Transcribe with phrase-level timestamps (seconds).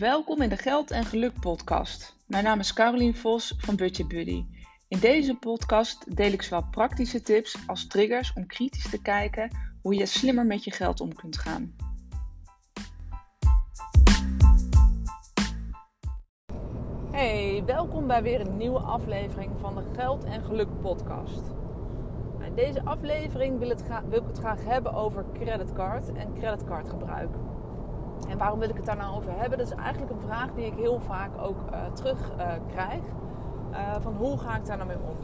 [0.00, 2.16] Welkom in de Geld en Geluk podcast.
[2.26, 4.44] Mijn naam is Carolien Vos van Budget Buddy.
[4.88, 9.50] In deze podcast deel ik zowel praktische tips als triggers om kritisch te kijken
[9.82, 11.74] hoe je slimmer met je geld om kunt gaan.
[17.10, 21.42] Hey, welkom bij weer een nieuwe aflevering van de Geld en Geluk podcast.
[22.44, 27.30] In deze aflevering wil, het wil ik het graag hebben over creditcard en creditcardgebruik.
[28.28, 29.58] En waarom wil ik het daar nou over hebben?
[29.58, 33.00] Dat is eigenlijk een vraag die ik heel vaak ook uh, terug uh, krijg.
[33.70, 35.16] Uh, van hoe ga ik daar nou mee om?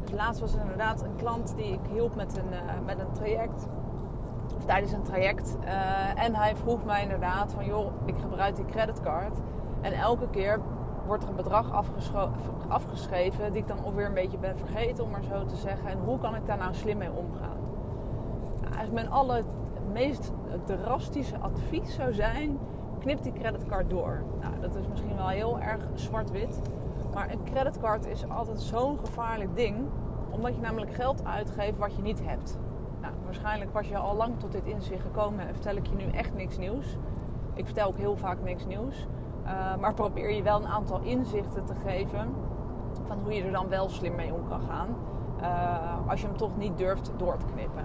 [0.00, 3.66] Dus laatst was er inderdaad een klant die ik hielp met een, met een traject.
[4.56, 5.56] Of tijdens een traject.
[6.14, 9.38] en hij vroeg mij inderdaad van joh, ik gebruik die creditcard.
[9.80, 10.60] En elke keer
[11.06, 11.70] wordt er een bedrag
[12.68, 15.90] afgeschreven die ik dan alweer een beetje ben vergeten, om maar zo te zeggen.
[15.90, 17.58] En hoe kan ik daar nou slim mee omgaan?
[18.60, 19.42] Nou, eigenlijk mijn alle
[19.92, 20.32] meest
[20.64, 22.58] drastische advies zou zijn:
[22.98, 24.22] knip die creditcard door.
[24.40, 26.60] Nou, dat is misschien wel heel erg zwart-wit.
[27.14, 29.76] Maar een creditcard is altijd zo'n gevaarlijk ding,
[30.30, 32.58] omdat je namelijk geld uitgeeft wat je niet hebt.
[33.00, 36.10] Nou, waarschijnlijk was je al lang tot dit inzicht gekomen en vertel ik je nu
[36.10, 36.96] echt niks nieuws.
[37.54, 39.06] Ik vertel ook heel vaak niks nieuws.
[39.44, 42.34] Uh, maar probeer je wel een aantal inzichten te geven
[43.06, 44.88] van hoe je er dan wel slim mee om kan gaan.
[45.40, 47.84] Uh, als je hem toch niet durft door te knippen.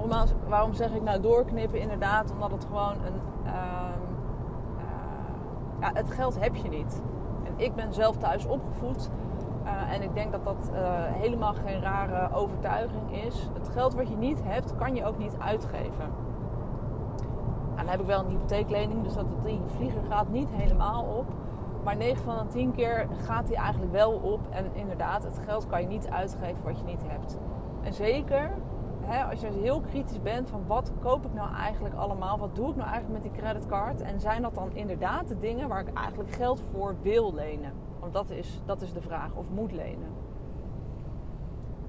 [0.00, 1.80] Nogmaals, waarom zeg ik nou doorknippen?
[1.80, 3.20] Inderdaad, omdat het gewoon een.
[3.44, 3.52] Uh,
[5.80, 7.02] ja, het geld heb je niet.
[7.44, 9.10] En ik ben zelf thuis opgevoed.
[9.90, 10.70] en ik denk dat dat
[11.12, 13.48] helemaal geen rare overtuiging is.
[13.54, 16.12] Het geld wat je niet hebt, kan je ook niet uitgeven
[17.86, 21.26] dan heb ik wel een hypotheeklening, dus dat die vlieger gaat niet helemaal op.
[21.84, 24.40] Maar 9 van de 10 keer gaat die eigenlijk wel op.
[24.50, 27.38] En inderdaad, het geld kan je niet uitgeven wat je niet hebt.
[27.82, 28.50] En zeker
[29.06, 32.38] hè, als je heel kritisch bent van wat koop ik nou eigenlijk allemaal?
[32.38, 34.00] Wat doe ik nou eigenlijk met die creditcard?
[34.00, 37.72] En zijn dat dan inderdaad de dingen waar ik eigenlijk geld voor wil lenen?
[38.00, 40.08] Want dat is, dat is de vraag, of moet lenen.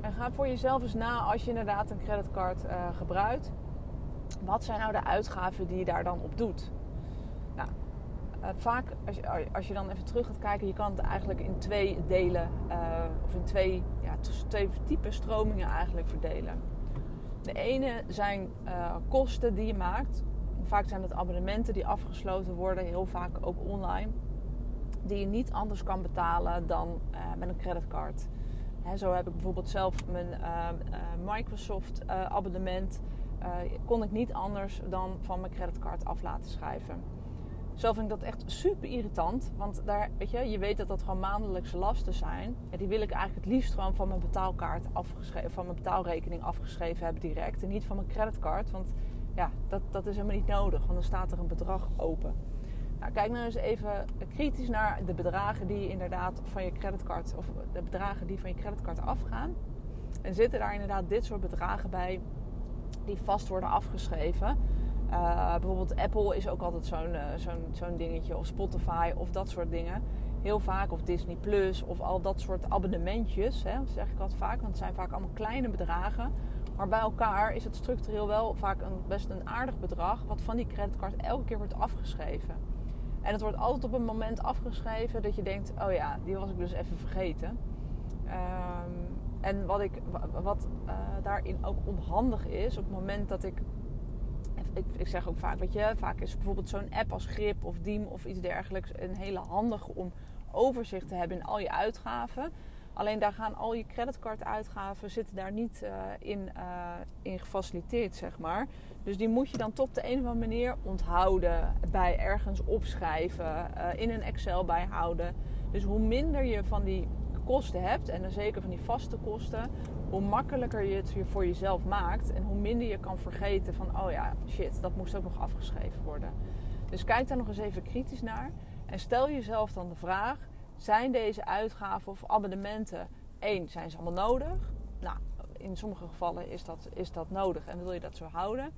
[0.02, 3.52] En ga voor jezelf eens na als je inderdaad een creditcard uh, gebruikt
[4.46, 6.72] wat zijn nou de uitgaven die je daar dan op doet?
[7.56, 7.70] Nou,
[8.42, 11.40] uh, vaak als je, als je dan even terug gaat kijken, je kan het eigenlijk
[11.40, 12.76] in twee delen, uh,
[13.26, 14.16] of in twee, ja,
[14.48, 16.56] twee typen stromingen eigenlijk verdelen.
[17.48, 20.24] De ene zijn uh, kosten die je maakt.
[20.64, 24.12] Vaak zijn het abonnementen die afgesloten worden, heel vaak ook online.
[25.04, 27.02] Die je niet anders kan betalen dan
[27.38, 28.28] met een creditcard.
[28.96, 30.28] Zo heb ik bijvoorbeeld zelf mijn
[31.26, 33.02] Microsoft abonnement
[33.86, 37.04] kon ik niet anders dan van mijn creditcard af laten schrijven.
[37.78, 39.52] Zelf vind ik dat echt super irritant.
[39.58, 42.56] Want daar, weet je, je weet dat dat gewoon maandelijkse lasten zijn.
[42.72, 46.44] Ja, die wil ik eigenlijk het liefst gewoon van mijn betaalkaart afgeschreven, van mijn betaalrekening
[46.44, 47.64] afgeschreven hebben direct.
[47.64, 48.72] En niet van mijn creditcard.
[48.72, 48.94] Want
[49.36, 50.80] ja, dat, dat is helemaal niet nodig.
[50.80, 52.36] Want dan staat er een bedrag open.
[53.00, 57.46] Nou, kijk nou eens even kritisch naar de bedragen die inderdaad van je creditcard, of
[57.74, 59.56] de bedragen die van je creditcard afgaan.
[60.22, 62.22] En zitten daar inderdaad dit soort bedragen bij
[63.06, 64.58] die vast worden afgeschreven.
[65.10, 68.38] Uh, bijvoorbeeld Apple is ook altijd zo'n uh, zo'n zo'n dingetje.
[68.38, 70.04] Of Spotify of dat soort dingen.
[70.42, 70.92] Heel vaak.
[70.92, 73.64] Of Disney Plus of al dat soort abonnementjes.
[73.64, 74.56] Hè, zeg ik altijd vaak.
[74.56, 76.32] Want het zijn vaak allemaal kleine bedragen.
[76.76, 80.24] Maar bij elkaar is het structureel wel vaak een, best een aardig bedrag.
[80.28, 82.56] Wat van die creditcard elke keer wordt afgeschreven.
[83.22, 85.74] En het wordt altijd op een moment afgeschreven dat je denkt...
[85.86, 87.58] Oh ja, die was ik dus even vergeten.
[88.26, 89.08] Um,
[89.42, 89.92] en wat, ik,
[90.42, 90.94] wat uh,
[91.24, 93.62] daarin ook onhandig is, op het moment dat ik,
[94.78, 94.86] ik.
[94.98, 98.06] Ik zeg ook vaak, weet je, vaak is bijvoorbeeld zo'n app als Grip of Diem
[98.06, 100.12] of iets dergelijks een hele handige om
[100.52, 102.52] overzicht te hebben in al je uitgaven.
[102.94, 105.90] Alleen daar gaan al je creditcarduitgaven zitten daar niet uh,
[106.20, 108.68] in, uh, in gefaciliteerd, zeg maar.
[109.04, 112.64] Dus die moet je dan toch op de een of andere manier onthouden, bij ergens
[112.64, 115.36] opschrijven, uh, in een Excel bijhouden.
[115.72, 117.08] Dus hoe minder je van die
[117.48, 119.70] kosten hebt, en dan zeker van die vaste kosten,
[120.10, 124.12] hoe makkelijker je het voor jezelf maakt en hoe minder je kan vergeten van, oh
[124.12, 126.34] ja, shit, dat moest ook nog afgeschreven worden.
[126.90, 128.52] Dus kijk daar nog eens even kritisch naar
[128.86, 130.38] en stel jezelf dan de vraag:
[130.78, 133.08] zijn deze uitgaven of abonnementen,
[133.40, 134.72] één, zijn ze allemaal nodig?
[135.00, 135.18] Nou,
[135.58, 138.72] in sommige gevallen is dat, is dat nodig en wil je dat zo houden.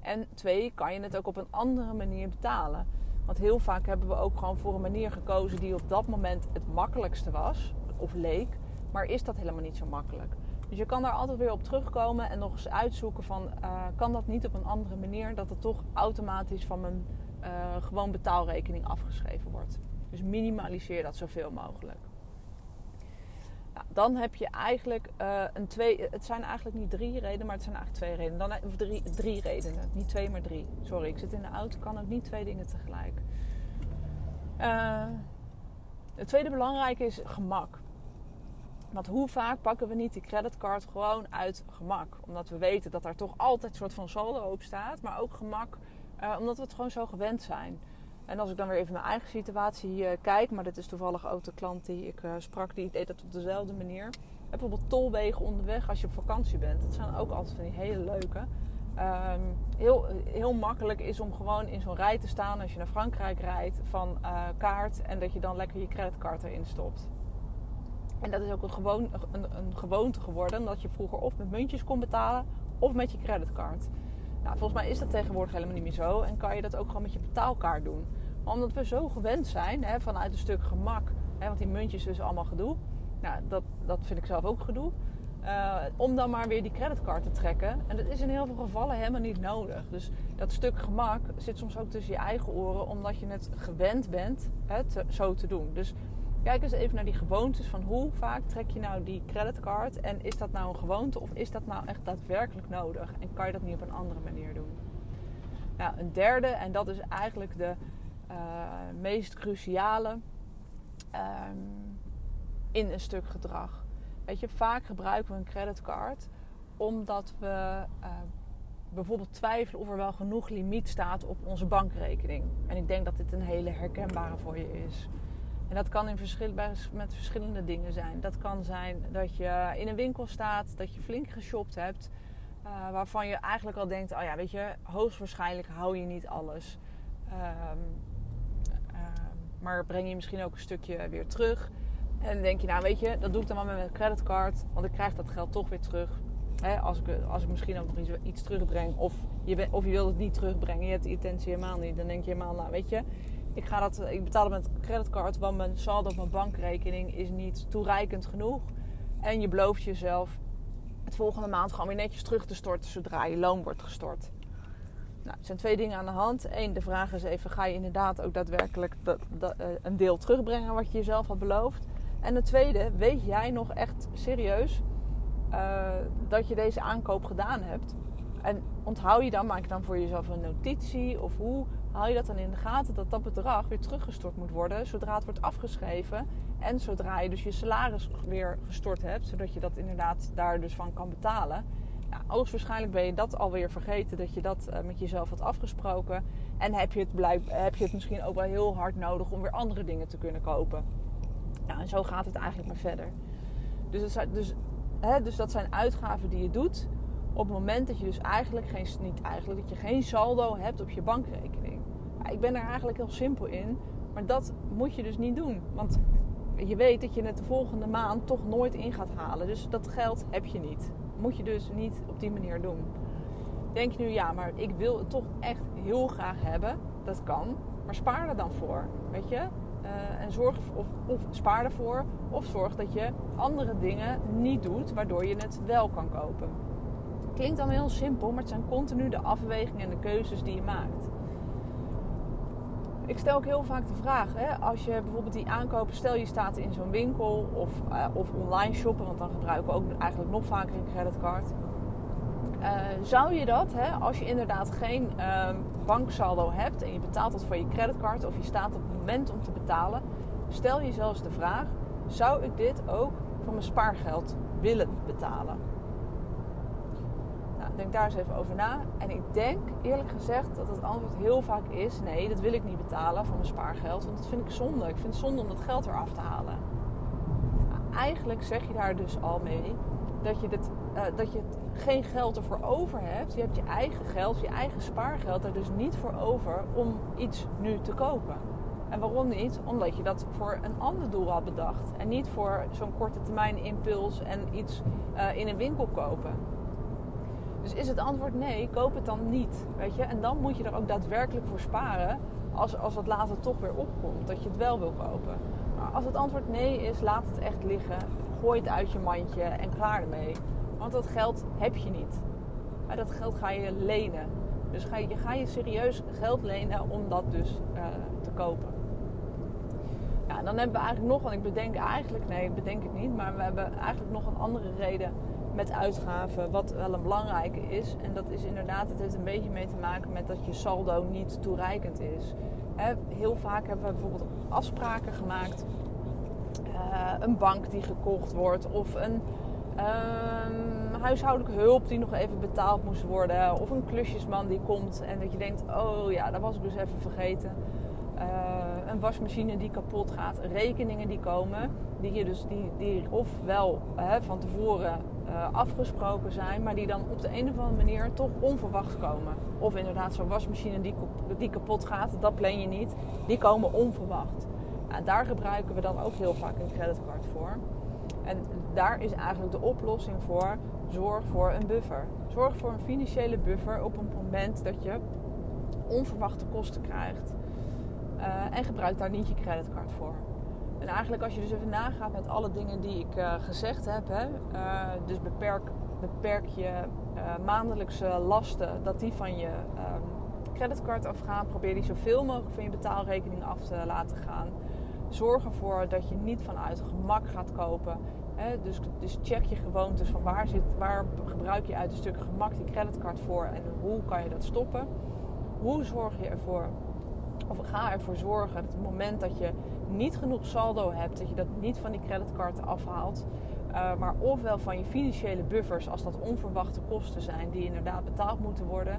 [0.00, 2.86] En twee, kan je het ook op een andere manier betalen?
[3.24, 6.46] Want heel vaak hebben we ook gewoon voor een manier gekozen die op dat moment
[6.52, 8.48] het makkelijkste was of leek.
[8.92, 10.34] Maar is dat helemaal niet zo makkelijk.
[10.68, 13.50] Dus je kan daar altijd weer op terugkomen en nog eens uitzoeken van...
[13.62, 17.06] Uh, kan dat niet op een andere manier dat het toch automatisch van mijn
[17.42, 19.78] uh, gewoon betaalrekening afgeschreven wordt.
[20.10, 21.98] Dus minimaliseer dat zoveel mogelijk.
[23.74, 26.06] Nou, dan heb je eigenlijk uh, een twee...
[26.10, 28.48] Het zijn eigenlijk niet drie redenen, maar het zijn eigenlijk twee redenen.
[28.48, 29.90] Dan, of drie, drie redenen.
[29.92, 30.66] Niet twee, maar drie.
[30.82, 31.78] Sorry, ik zit in de auto.
[31.78, 33.20] kan ook niet twee dingen tegelijk.
[36.14, 37.82] Het tweede belangrijke is gemak.
[38.94, 42.16] Want hoe vaak pakken we niet die creditcard gewoon uit gemak?
[42.20, 45.02] Omdat we weten dat daar toch altijd een soort van saldo op staat.
[45.02, 45.78] Maar ook gemak
[46.22, 47.78] uh, omdat we het gewoon zo gewend zijn.
[48.24, 51.28] En als ik dan weer even mijn eigen situatie uh, kijk, maar dit is toevallig
[51.28, 54.10] ook de klant die ik uh, sprak, die deed dat op dezelfde manier.
[54.50, 56.82] Bijvoorbeeld tolwegen onderweg als je op vakantie bent.
[56.82, 58.38] Dat zijn ook altijd van die hele leuke.
[58.98, 62.86] Um, heel, heel makkelijk is om gewoon in zo'n rij te staan als je naar
[62.86, 64.18] Frankrijk rijdt van
[64.56, 67.08] kaart en dat je dan lekker je creditcard erin stopt.
[68.24, 71.50] En dat is ook een, gewoon, een, een gewoonte geworden dat je vroeger of met
[71.50, 72.44] muntjes kon betalen
[72.78, 73.88] of met je creditcard.
[74.42, 76.86] Nou, volgens mij is dat tegenwoordig helemaal niet meer zo en kan je dat ook
[76.86, 78.04] gewoon met je betaalkaart doen.
[78.44, 82.04] Maar omdat we zo gewend zijn hè, vanuit een stuk gemak, hè, want die muntjes
[82.04, 82.76] dus allemaal gedoe.
[83.20, 84.90] Nou, dat, dat vind ik zelf ook gedoe.
[85.42, 87.80] Uh, om dan maar weer die creditcard te trekken.
[87.86, 89.84] En dat is in heel veel gevallen helemaal niet nodig.
[89.90, 94.10] Dus dat stuk gemak zit soms ook tussen je eigen oren, omdat je het gewend
[94.10, 95.70] bent hè, zo te doen.
[95.72, 95.94] Dus
[96.44, 100.24] kijk eens even naar die gewoontes van hoe vaak trek je nou die creditcard en
[100.24, 103.52] is dat nou een gewoonte of is dat nou echt daadwerkelijk nodig en kan je
[103.52, 104.78] dat niet op een andere manier doen?
[105.76, 107.74] Nou, een derde, en dat is eigenlijk de
[108.30, 108.36] uh,
[109.00, 110.18] meest cruciale
[111.14, 111.98] um,
[112.70, 113.84] in een stuk gedrag.
[114.24, 116.28] Weet je, vaak gebruiken we een creditcard
[116.76, 118.08] omdat we uh,
[118.88, 122.44] bijvoorbeeld twijfelen of er wel genoeg limiet staat op onze bankrekening.
[122.66, 125.08] En ik denk dat dit een hele herkenbare voor je is.
[125.68, 126.52] En dat kan in verschil,
[126.92, 128.20] met verschillende dingen zijn.
[128.20, 132.10] Dat kan zijn dat je in een winkel staat, dat je flink geshopt hebt.
[132.66, 136.78] Uh, waarvan je eigenlijk al denkt, oh ja, weet je, hoogstwaarschijnlijk hou je niet alles.
[137.28, 137.78] Um,
[138.92, 138.98] uh,
[139.60, 141.70] maar breng je misschien ook een stukje weer terug.
[142.20, 144.64] En dan denk je, nou weet je, dat doe ik dan maar met mijn creditcard.
[144.72, 146.20] Want ik krijg dat geld toch weer terug.
[146.82, 148.96] Als, ik, als ik misschien ook nog iets, terugbreng.
[148.96, 149.14] Of
[149.44, 150.84] je, of je wilt het niet terugbrengen.
[150.84, 151.96] Je hebt de intentie helemaal niet.
[151.96, 153.02] Dan denk je helemaal, nou weet je,
[153.54, 155.38] ik, ga dat, ik betaal met creditcard.
[155.38, 158.62] Want mijn saldo op mijn bankrekening is niet toereikend genoeg.
[159.20, 160.38] En je belooft jezelf
[161.04, 164.30] het volgende maand gewoon weer netjes terug te storten zodra je loon wordt gestort.
[165.22, 166.46] Nou, er zijn twee dingen aan de hand.
[166.50, 170.16] Eén, de vraag is even: ga je inderdaad ook daadwerkelijk dat, dat, uh, een deel
[170.16, 171.86] terugbrengen wat je jezelf had beloofd?
[172.20, 174.82] En de tweede, weet jij nog echt serieus
[175.50, 175.90] uh,
[176.28, 177.94] dat je deze aankoop gedaan hebt?
[178.42, 181.22] En onthoud je dan, maak dan voor jezelf een notitie?
[181.22, 184.50] Of hoe hou je dat dan in de gaten dat dat bedrag weer teruggestort moet
[184.50, 186.26] worden zodra het wordt afgeschreven?
[186.58, 190.74] En zodra je dus je salaris weer gestort hebt, zodat je dat inderdaad daar dus
[190.74, 191.64] van kan betalen.
[192.10, 196.24] Nou, hoogstwaarschijnlijk ben je dat alweer vergeten dat je dat uh, met jezelf had afgesproken.
[196.58, 199.42] En heb je, het blijk, heb je het misschien ook wel heel hard nodig om
[199.42, 200.84] weer andere dingen te kunnen kopen.
[201.66, 203.08] Nou, en zo gaat het eigenlijk maar verder.
[203.90, 204.54] Dus zijn, dus,
[205.00, 206.88] hè, dus dat zijn uitgaven die je doet
[207.34, 210.80] op het moment dat je dus eigenlijk geen, niet eigenlijk, dat je geen saldo hebt
[210.80, 211.80] op je bankrekening.
[212.30, 213.78] Ik ben er eigenlijk heel simpel in,
[214.12, 215.60] maar dat moet je dus niet doen.
[215.74, 215.98] Want
[216.56, 219.46] je weet dat je het de volgende maand toch nooit in gaat halen.
[219.46, 220.92] Dus dat geld heb je niet.
[221.20, 222.78] Moet je dus niet op die manier doen.
[223.72, 226.78] Denk je nu, ja, maar ik wil het toch echt heel graag hebben.
[227.04, 227.56] Dat kan.
[227.84, 228.88] Maar spaar er dan voor.
[229.10, 229.36] Weet je?
[229.36, 232.04] Uh, en zorg of, of spaar ervoor.
[232.30, 236.48] Of zorg dat je andere dingen niet doet waardoor je het wel kan kopen.
[237.34, 240.62] Klinkt dan heel simpel, maar het zijn continu de afwegingen en de keuzes die je
[240.62, 241.08] maakt.
[243.06, 246.26] Ik stel ook heel vaak de vraag, hè, als je bijvoorbeeld die aankopen, stel je
[246.26, 250.30] staat in zo'n winkel of, uh, of online shoppen, want dan gebruiken we ook eigenlijk
[250.30, 251.50] nog vaker een creditcard.
[252.60, 252.70] Uh,
[253.02, 255.48] zou je dat, hè, als je inderdaad geen uh,
[255.86, 259.30] banksaldo hebt en je betaalt dat voor je creditcard of je staat op het moment
[259.30, 260.02] om te betalen,
[260.48, 261.64] stel je zelfs de vraag:
[262.06, 263.12] zou ik dit ook
[263.44, 265.73] van mijn spaargeld willen betalen?
[267.76, 268.80] Denk daar eens even over na.
[268.98, 272.64] En ik denk eerlijk gezegd dat het antwoord heel vaak is: nee, dat wil ik
[272.64, 274.88] niet betalen van mijn spaargeld, want dat vind ik zonde.
[274.88, 276.58] Ik vind het zonde om dat geld eraf te halen.
[277.96, 279.74] Eigenlijk zeg je daar dus al mee
[280.22, 281.40] dat je, dit, uh, dat je
[281.72, 283.34] geen geld ervoor over hebt.
[283.34, 287.46] Je hebt je eigen geld, je eigen spaargeld er dus niet voor over om iets
[287.60, 288.36] nu te kopen.
[288.88, 289.60] En waarom niet?
[289.64, 291.92] Omdat je dat voor een ander doel had bedacht.
[291.96, 294.82] En niet voor zo'n korte termijn impuls en iets
[295.14, 296.34] uh, in een winkel kopen.
[297.64, 299.64] Dus is het antwoord nee, koop het dan niet.
[299.76, 300.02] Weet je?
[300.02, 302.18] En dan moet je er ook daadwerkelijk voor sparen
[302.54, 304.26] als, als het later toch weer opkomt.
[304.26, 305.36] Dat je het wel wil kopen.
[305.78, 307.98] Maar als het antwoord nee is, laat het echt liggen.
[308.40, 310.34] Gooi het uit je mandje en klaar ermee.
[310.78, 312.20] Want dat geld heb je niet.
[312.86, 314.26] Maar dat geld ga je lenen.
[314.70, 317.86] Dus ga je, ga je serieus geld lenen om dat dus uh,
[318.20, 318.68] te kopen.
[320.28, 323.16] Ja, dan hebben we eigenlijk nog, want ik bedenk eigenlijk, nee, ik bedenk het niet,
[323.16, 325.12] maar we hebben eigenlijk nog een andere reden
[325.54, 327.96] met uitgaven, wat wel een belangrijke is.
[328.02, 331.04] En dat is inderdaad, het heeft een beetje mee te maken met dat je saldo
[331.10, 332.34] niet toereikend is.
[333.08, 335.64] heel vaak hebben we bijvoorbeeld afspraken gemaakt.
[336.66, 339.22] Uh, een bank die gekocht wordt of een
[339.78, 343.60] um, huishoudelijke hulp die nog even betaald moest worden.
[343.60, 346.74] Of een klusjesman die komt en dat je denkt, oh ja, dat was ik dus
[346.74, 347.52] even vergeten.
[348.18, 348.22] Uh,
[348.86, 351.70] een wasmachine die kapot gaat, rekeningen die komen,
[352.04, 357.00] die je dus die, die ofwel hè, van tevoren uh, afgesproken zijn, maar die dan
[357.10, 359.34] op de een of andere manier toch onverwacht komen.
[359.58, 360.94] Of inderdaad zo'n wasmachine die,
[361.38, 362.94] die kapot gaat, dat plan je niet,
[363.26, 364.46] die komen onverwacht.
[364.88, 367.56] Nou, daar gebruiken we dan ook heel vaak een creditcard voor.
[368.24, 368.38] En
[368.74, 370.56] daar is eigenlijk de oplossing voor:
[370.88, 372.06] zorg voor een buffer.
[372.28, 374.98] Zorg voor een financiële buffer op een moment dat je
[375.88, 377.32] onverwachte kosten krijgt.
[378.16, 380.14] Uh, en gebruik daar niet je creditcard voor.
[380.78, 384.08] En eigenlijk als je dus even nagaat met alle dingen die ik uh, gezegd heb,
[384.08, 386.72] hè, uh, dus beperk, beperk je
[387.44, 390.02] maandelijkse lasten, dat die van je um,
[390.54, 391.46] creditcard afgaan.
[391.46, 394.48] Probeer die zoveel mogelijk van je betaalrekening af te laten gaan.
[395.08, 397.98] Zorg ervoor dat je niet vanuit gemak gaat kopen.
[398.34, 398.60] Hè?
[398.62, 402.56] Dus, dus check je gewoontes van waar, zit, waar gebruik je uit een stuk gemak
[402.56, 404.88] die creditcard voor en hoe kan je dat stoppen.
[405.60, 406.68] Hoe zorg je ervoor,
[407.48, 409.50] of ga ervoor zorgen dat het moment dat je
[409.90, 413.26] niet genoeg saldo hebt, dat je dat niet van die creditcard afhaalt.
[413.70, 418.40] Uh, maar ofwel van je financiële buffers als dat onverwachte kosten zijn die inderdaad betaald
[418.40, 418.98] moeten worden.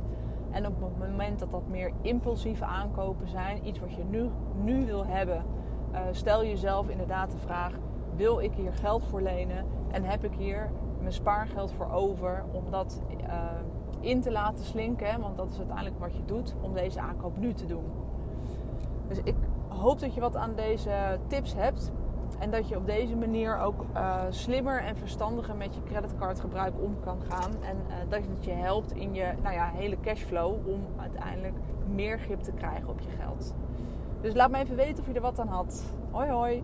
[0.51, 4.29] En op het moment dat dat meer impulsieve aankopen zijn, iets wat je nu,
[4.63, 5.43] nu wil hebben,
[5.91, 7.73] uh, stel jezelf inderdaad de vraag:
[8.15, 12.71] wil ik hier geld voor lenen en heb ik hier mijn spaargeld voor over om
[12.71, 13.43] dat uh,
[13.99, 15.21] in te laten slinken?
[15.21, 17.83] Want dat is uiteindelijk wat je doet om deze aankoop nu te doen.
[19.07, 19.35] Dus ik
[19.75, 21.91] hoop dat je wat aan deze tips hebt.
[22.39, 26.99] En dat je op deze manier ook uh, slimmer en verstandiger met je creditcardgebruik om
[26.99, 27.51] kan gaan.
[27.63, 31.55] En uh, dat het je helpt in je nou ja, hele cashflow om uiteindelijk
[31.93, 33.55] meer grip te krijgen op je geld.
[34.21, 35.83] Dus laat me even weten of je er wat aan had.
[36.11, 36.63] Hoi hoi!